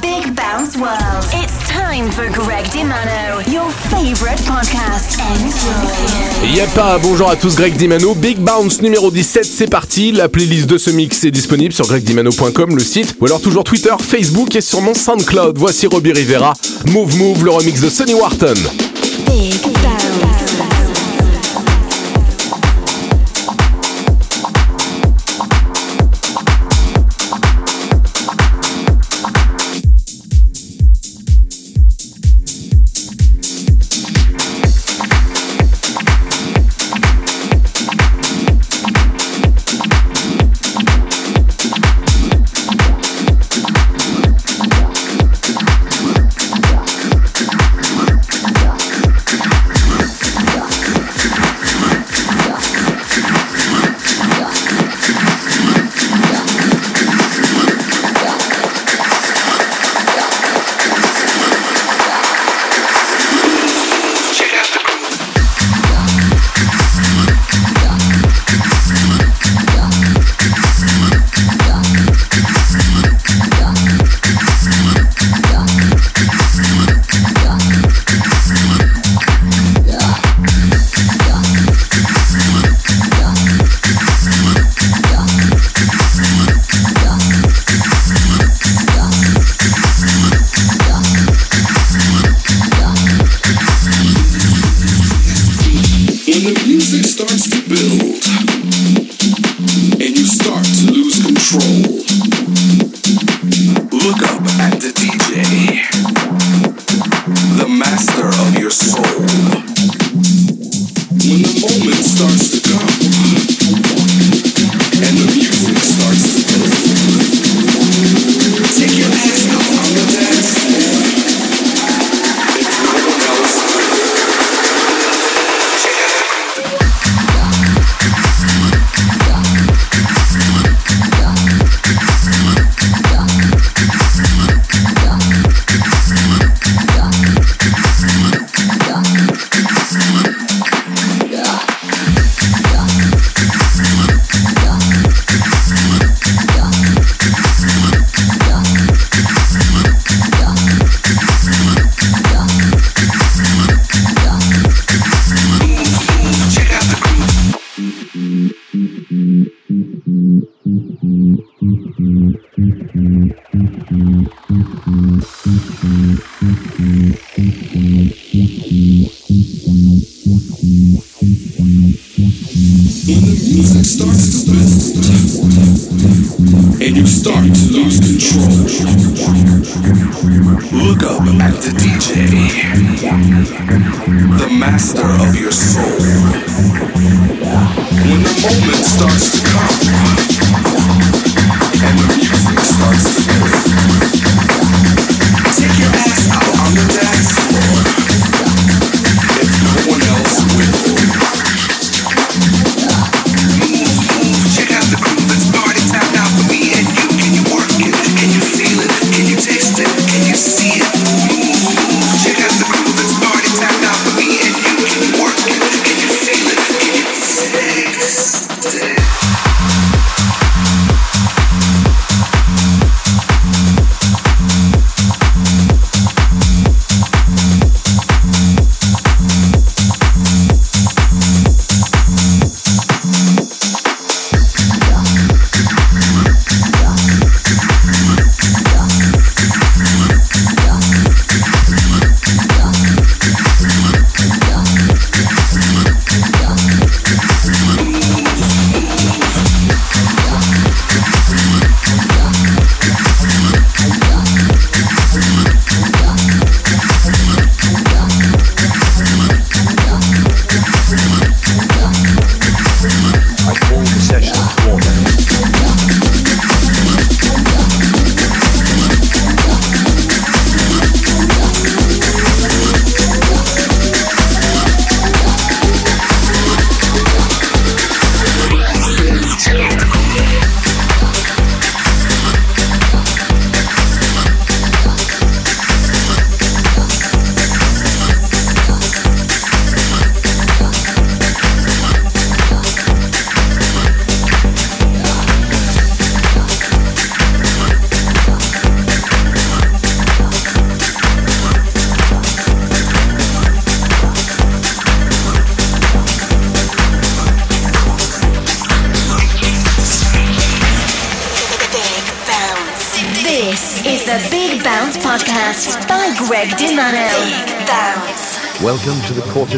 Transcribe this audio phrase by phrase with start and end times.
[0.00, 1.24] big bounce world.
[1.32, 5.18] It's time for Greg Dimano, your favorite podcast.
[5.20, 6.54] Enjoy.
[6.54, 8.14] Yep, ah, bonjour à tous, Greg Dimano.
[8.14, 10.12] Big Bounce numéro 17, c'est parti.
[10.12, 13.94] La playlist de ce mix est disponible sur gregdimano.com, le site, ou alors toujours Twitter,
[14.00, 15.58] Facebook et sur mon SoundCloud.
[15.58, 16.54] Voici Robbie Rivera,
[16.86, 18.54] Move Move, le remix de Sonny Wharton.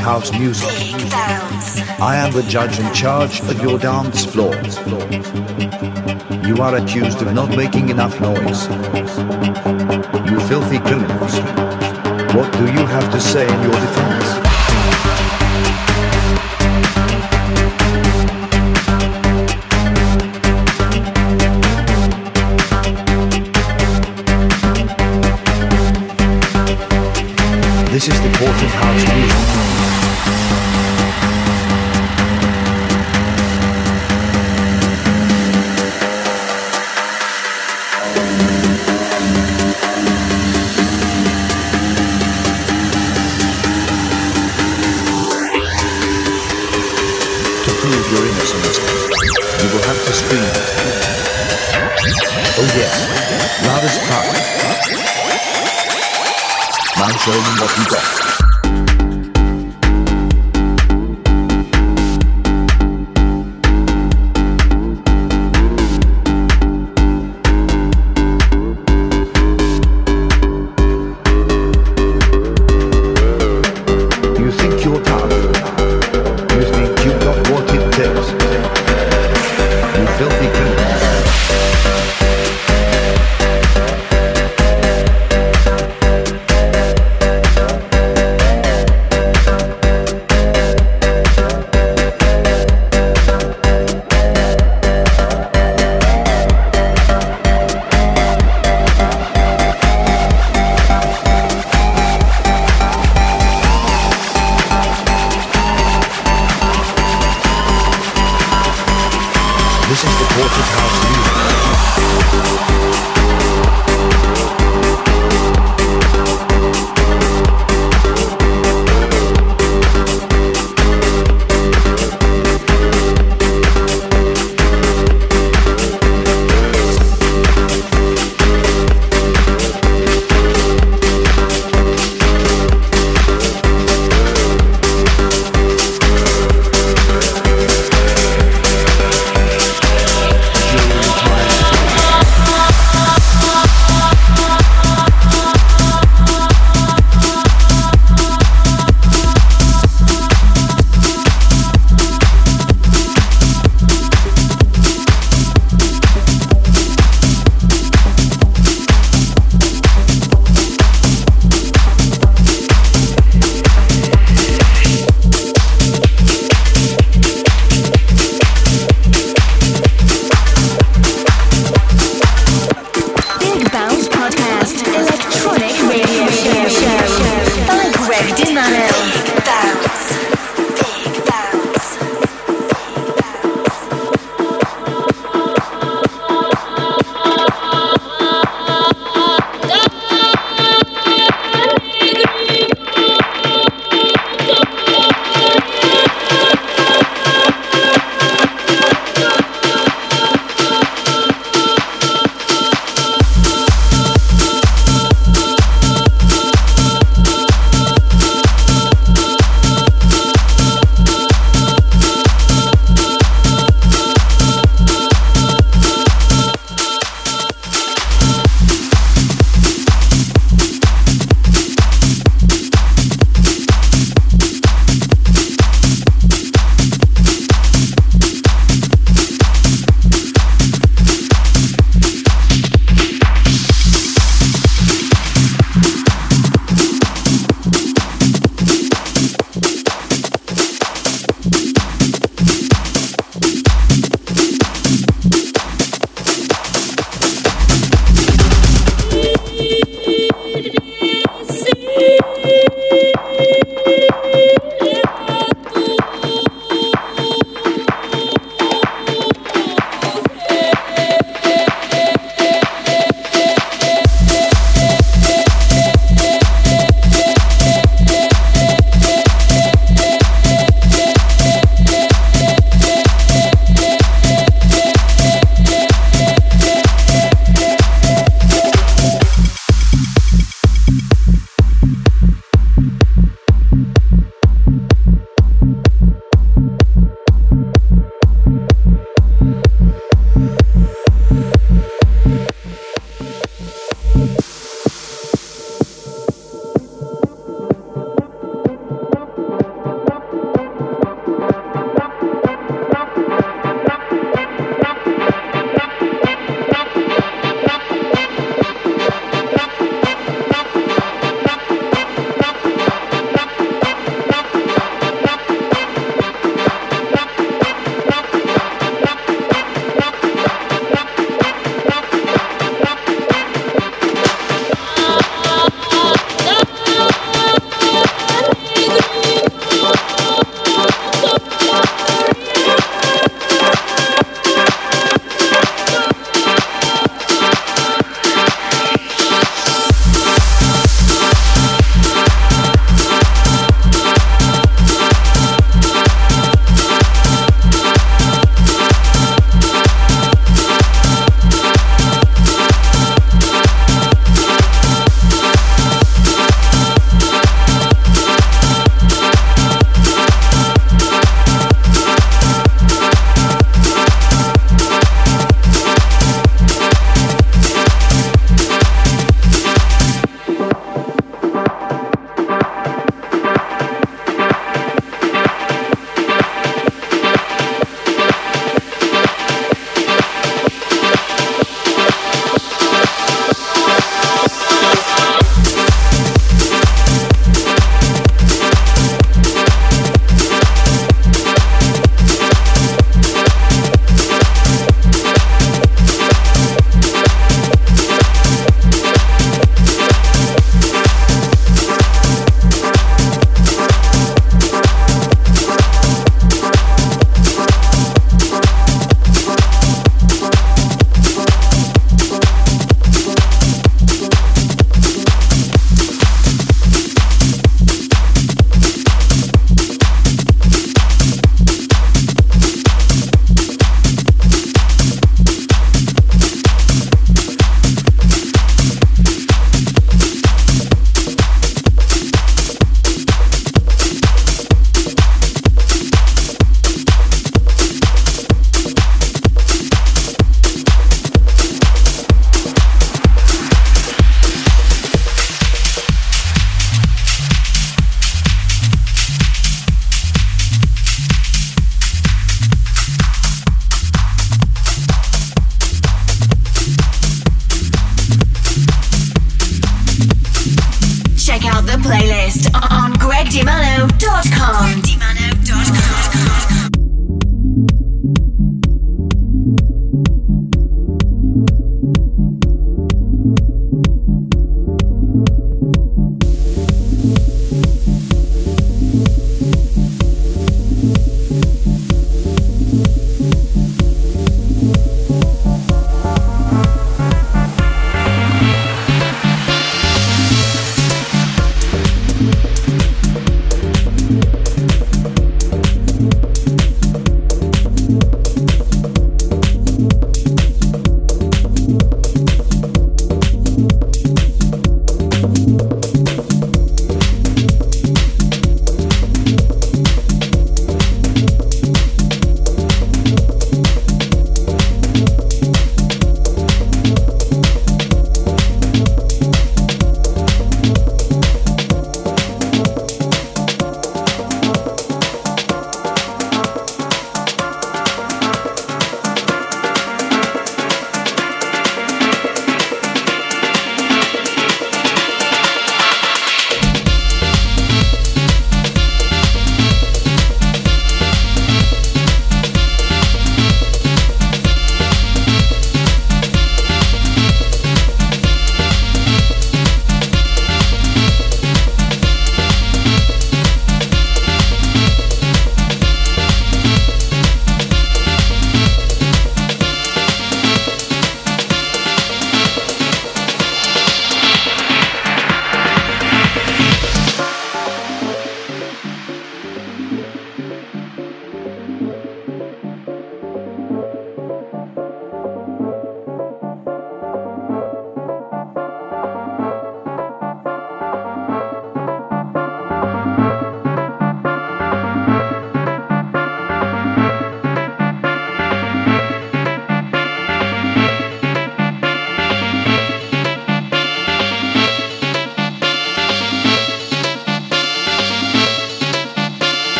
[0.00, 0.66] House Music.
[2.00, 4.54] I am the judge in charge of your dance floor.
[6.46, 8.68] You are accused of not making enough noise.
[10.30, 11.34] You filthy criminals.
[12.34, 14.50] What do you have to say in your defense?
[27.92, 29.89] This is the Quartet House Music.
[57.78, 57.99] you go.
[109.90, 110.98] This is the Quartet House
[113.34, 113.49] Music.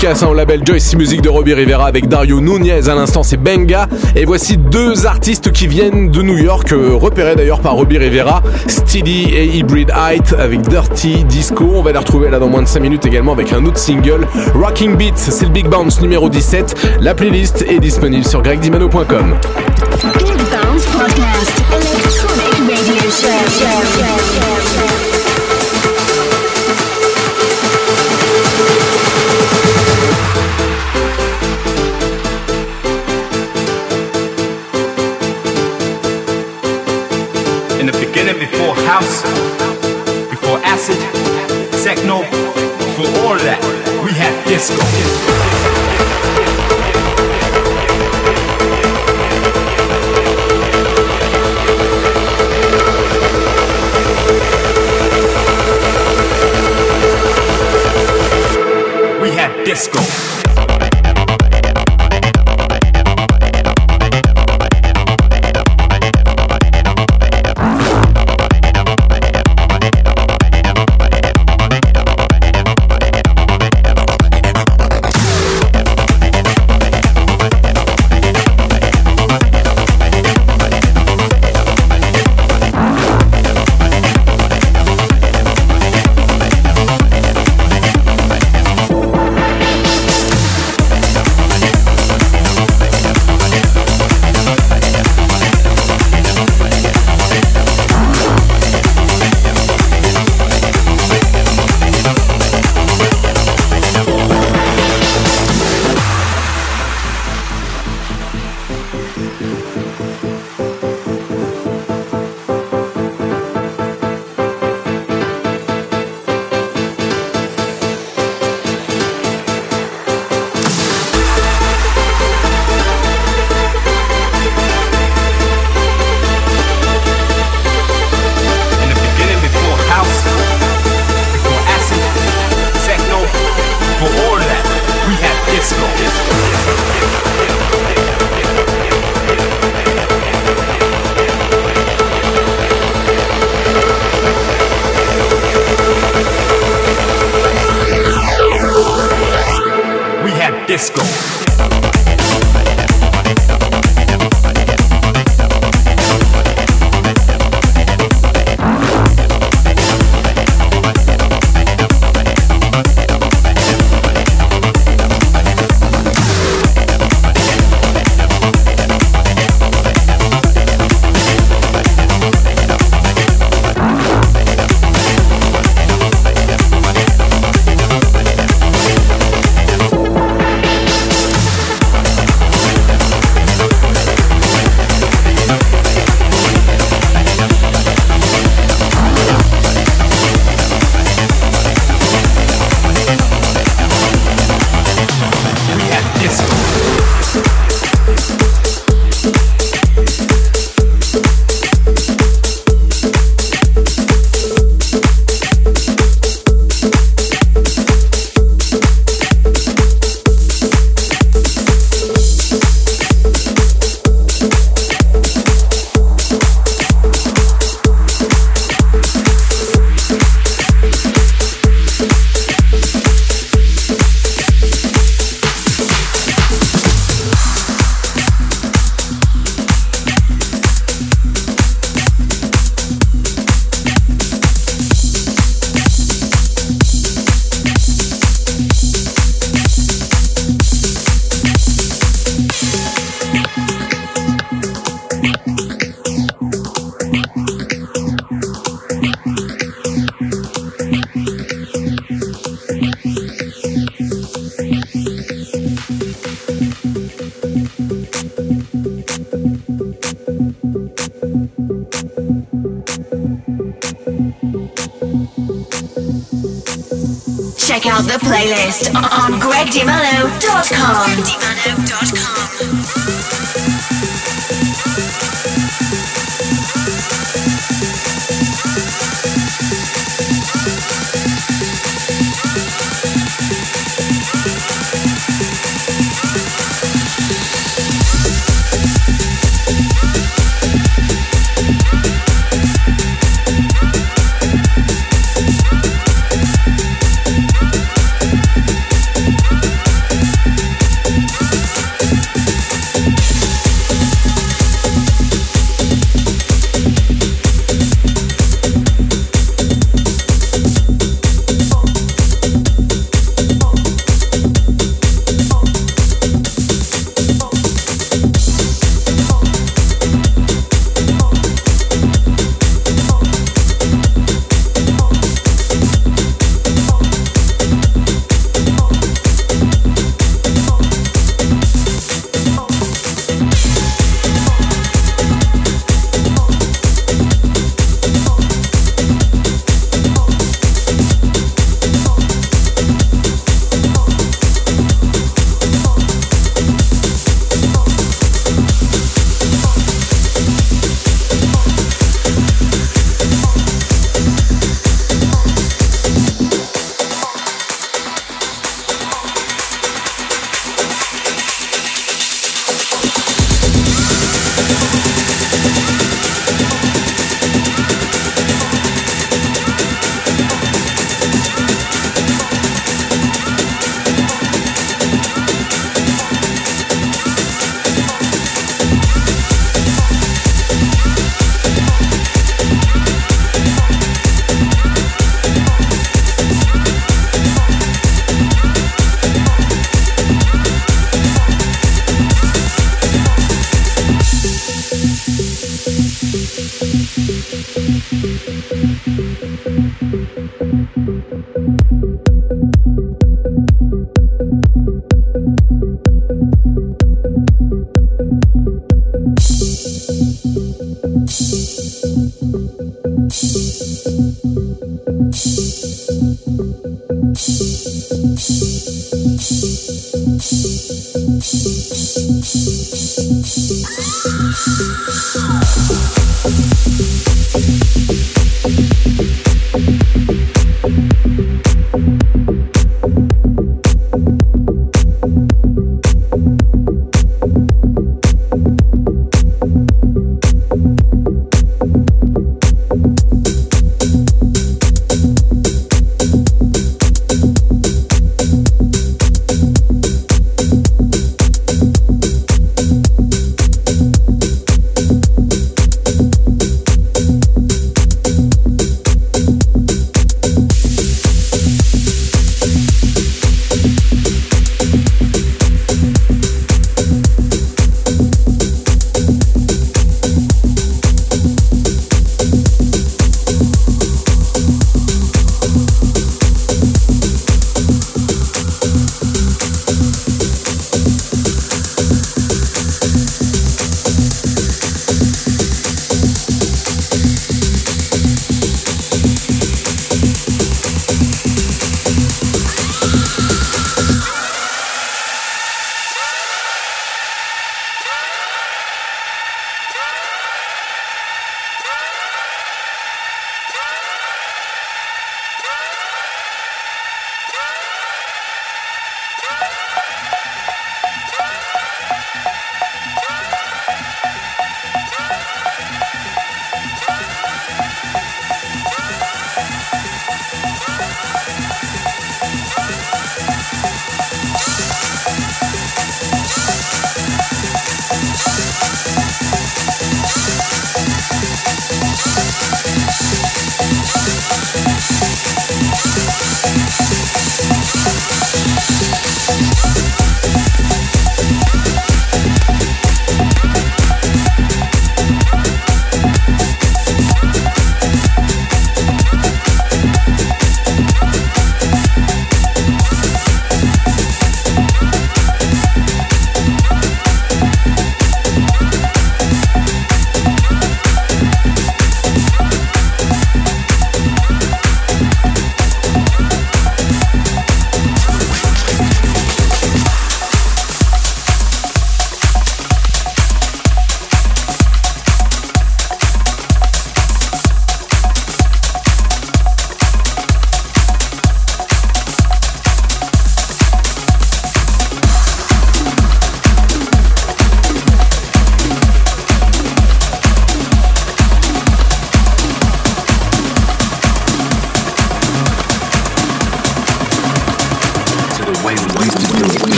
[0.00, 2.88] Dédicace hein, label Joyce Music de Robbie Rivera avec Dario Nunez.
[2.88, 3.86] À l'instant, c'est Benga.
[4.16, 8.42] Et voici deux artistes qui viennent de New York, euh, repérés d'ailleurs par Robbie Rivera,
[8.66, 11.70] Steady et Hybrid Height avec Dirty Disco.
[11.74, 14.26] On va les retrouver là dans moins de 5 minutes également avec un autre single,
[14.54, 15.16] Rocking Beats.
[15.16, 16.98] C'est le Big Bounce numéro 17.
[17.00, 19.34] La playlist est disponible sur gregdimano.com.
[44.68, 45.09] we had
[243.32, 244.39] あっ。
[267.70, 271.22] Check out the playlist on gregdimano.com.
[271.22, 273.79] gregdimano.com.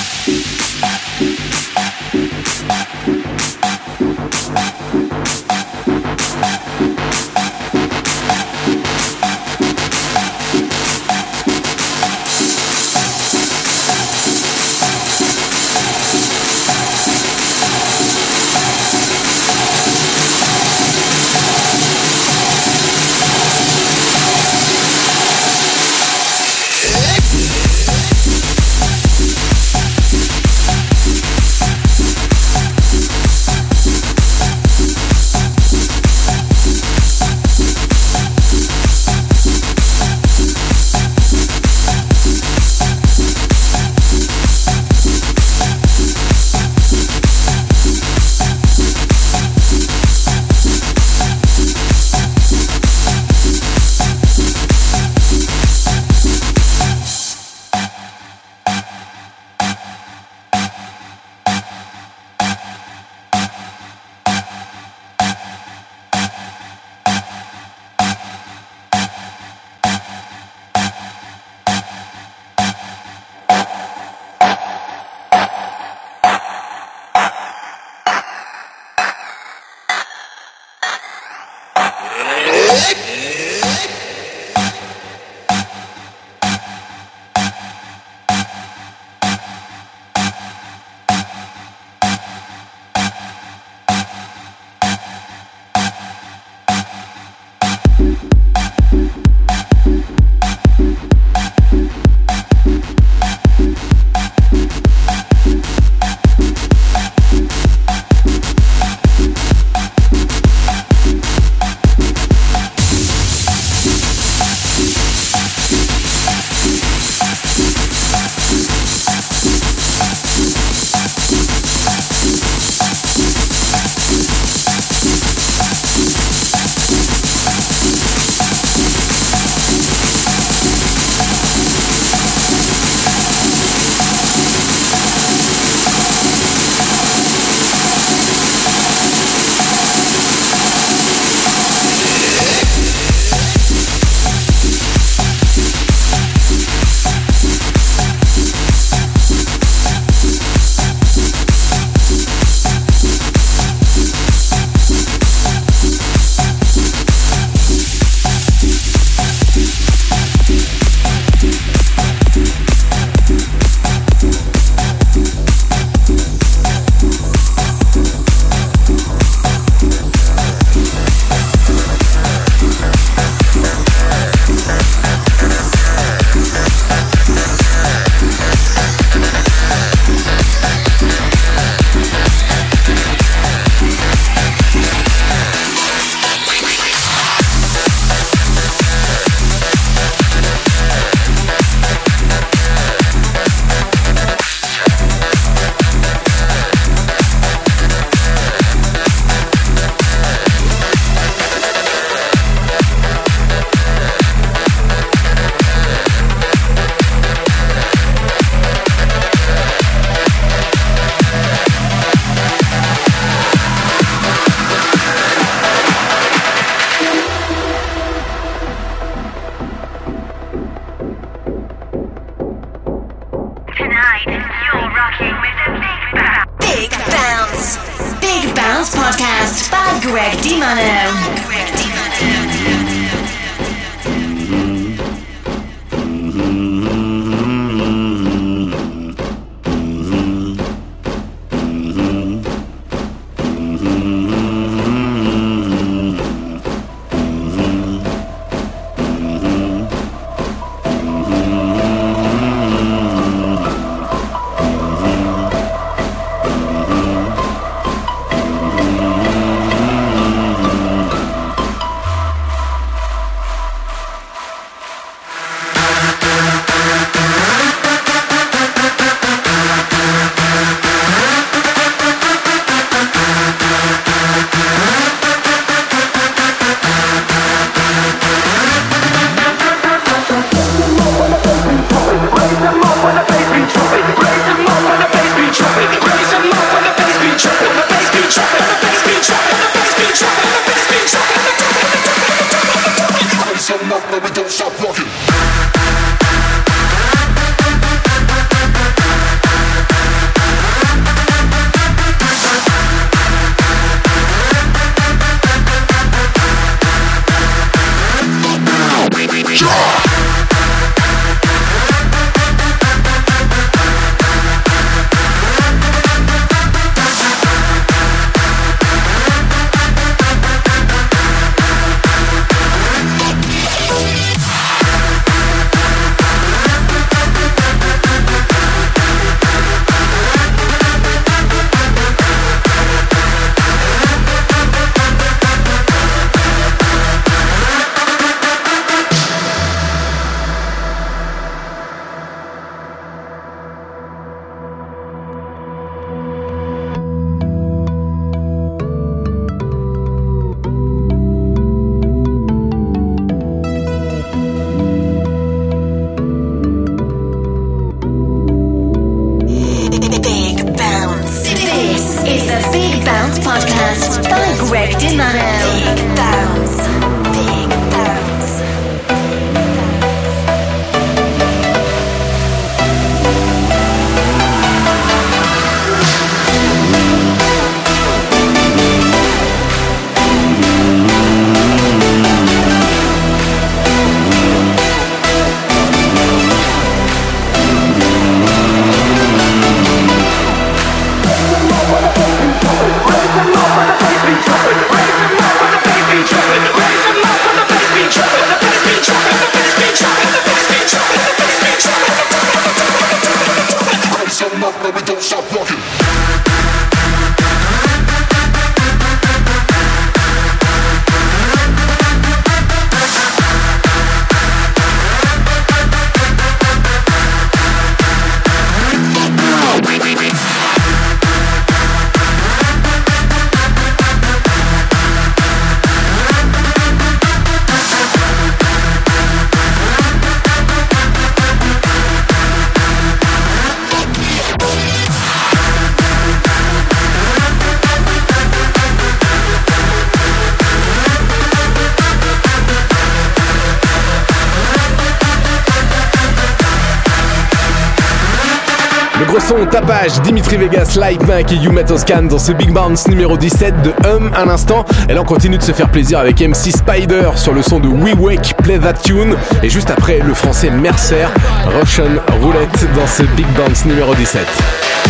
[0.00, 0.39] Now.
[449.30, 453.36] Gros son, tapage, Dimitri Vegas, Light Mac et Yuma Toscan dans ce Big Bounce numéro
[453.36, 454.84] 17 de Hum à l'instant.
[455.08, 457.88] Et là, on continue de se faire plaisir avec MC Spider sur le son de
[457.88, 459.36] We Wake, Play That Tune.
[459.62, 461.26] Et juste après, le français Mercer,
[461.80, 462.10] Russian
[462.40, 465.09] Roulette dans ce Big Bounce numéro 17.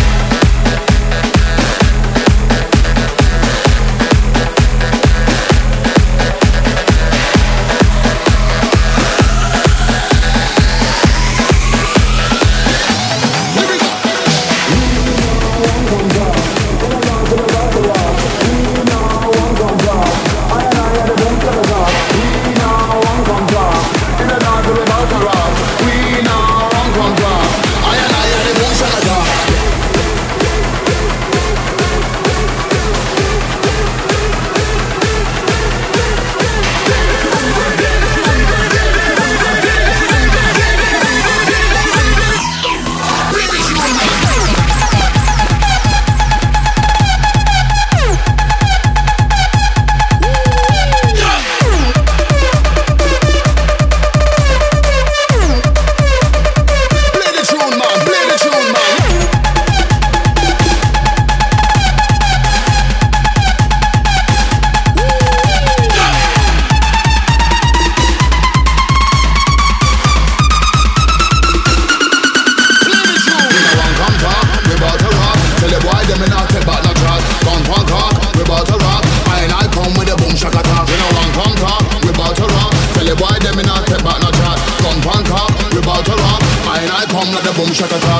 [87.81, 88.10] shut up.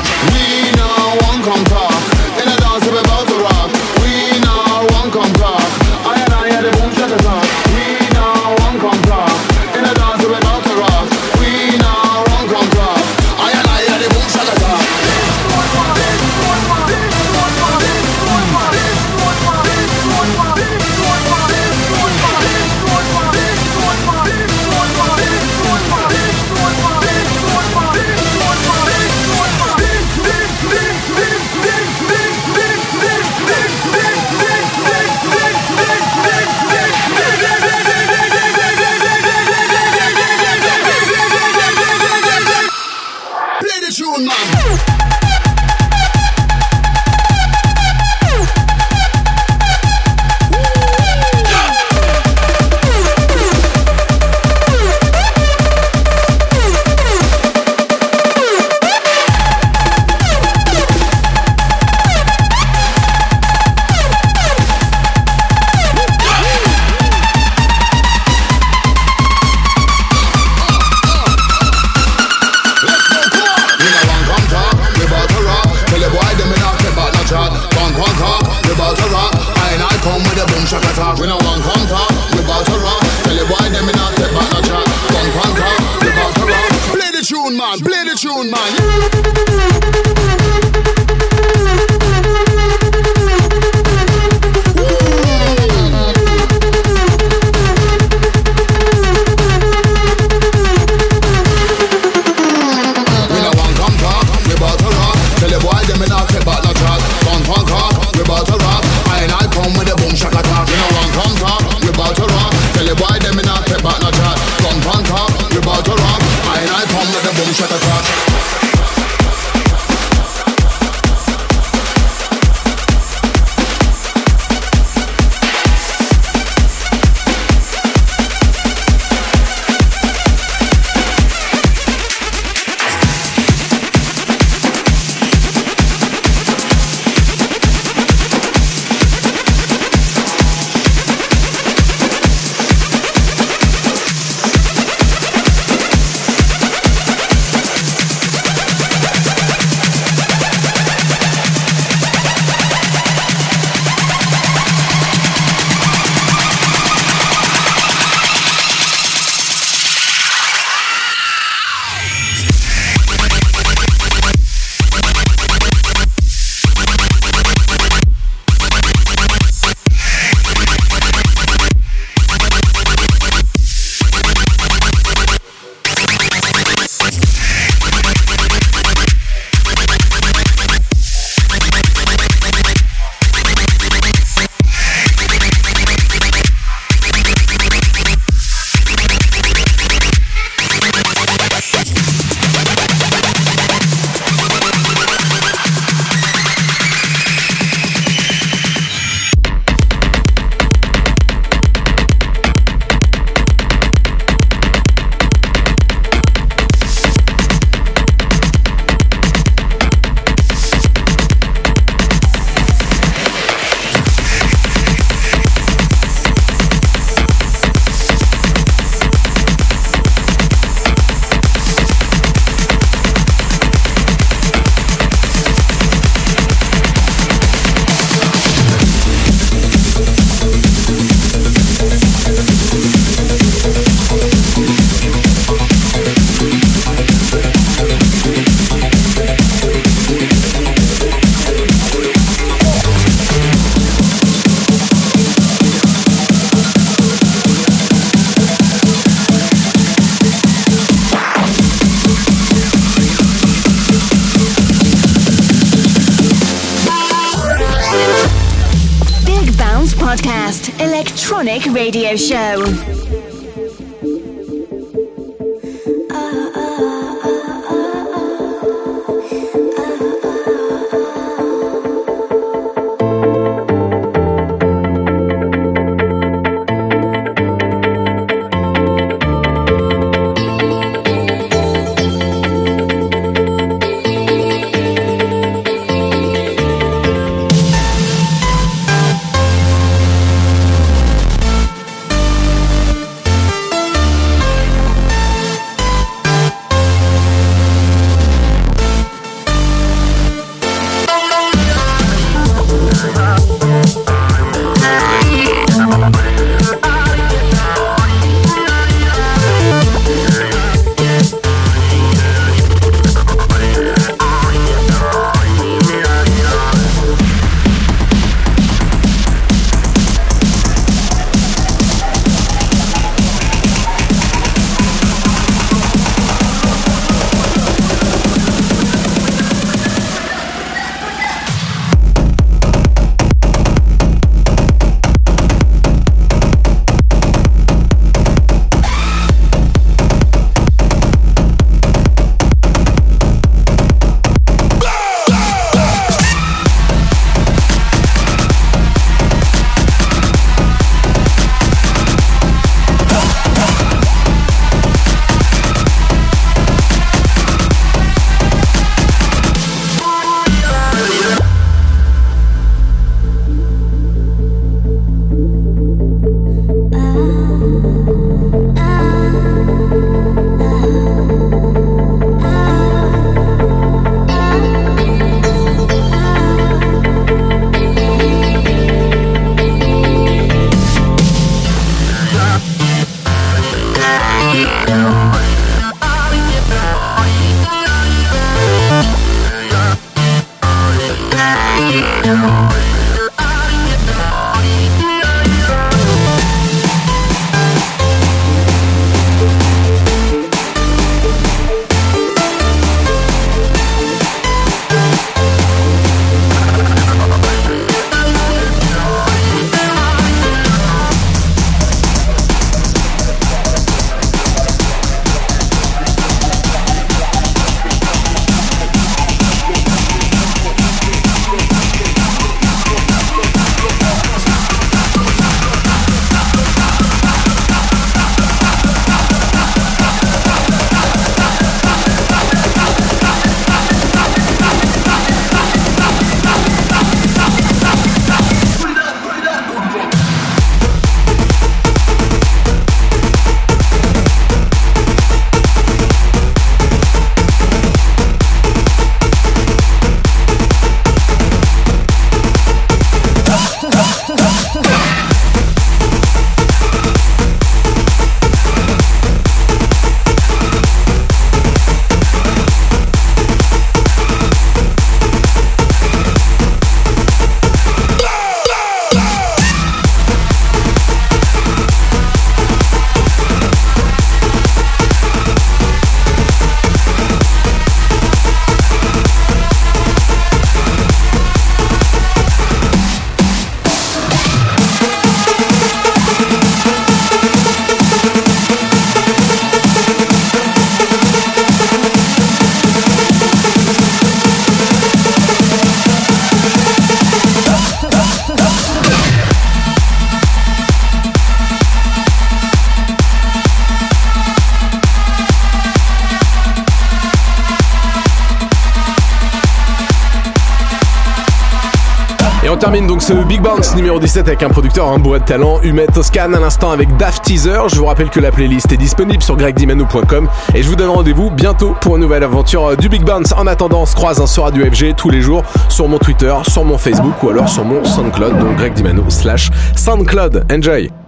[514.11, 517.45] Numéro 17 avec un producteur un bourré de talent, Humet Toscan, à l'instant avec Daft
[517.45, 517.83] Teaser.
[517.87, 521.49] Je vous rappelle que la playlist est disponible sur gregdimano.com et je vous donne rendez-vous
[521.49, 523.53] bientôt pour une nouvelle aventure du Big Bounce.
[523.53, 526.53] En attendant, on se croise un sur Radio FG tous les jours sur mon Twitter,
[526.67, 530.65] sur mon Facebook ou alors sur mon SoundCloud, donc Greg Dimano slash SoundCloud.
[530.69, 531.20] Enjoy!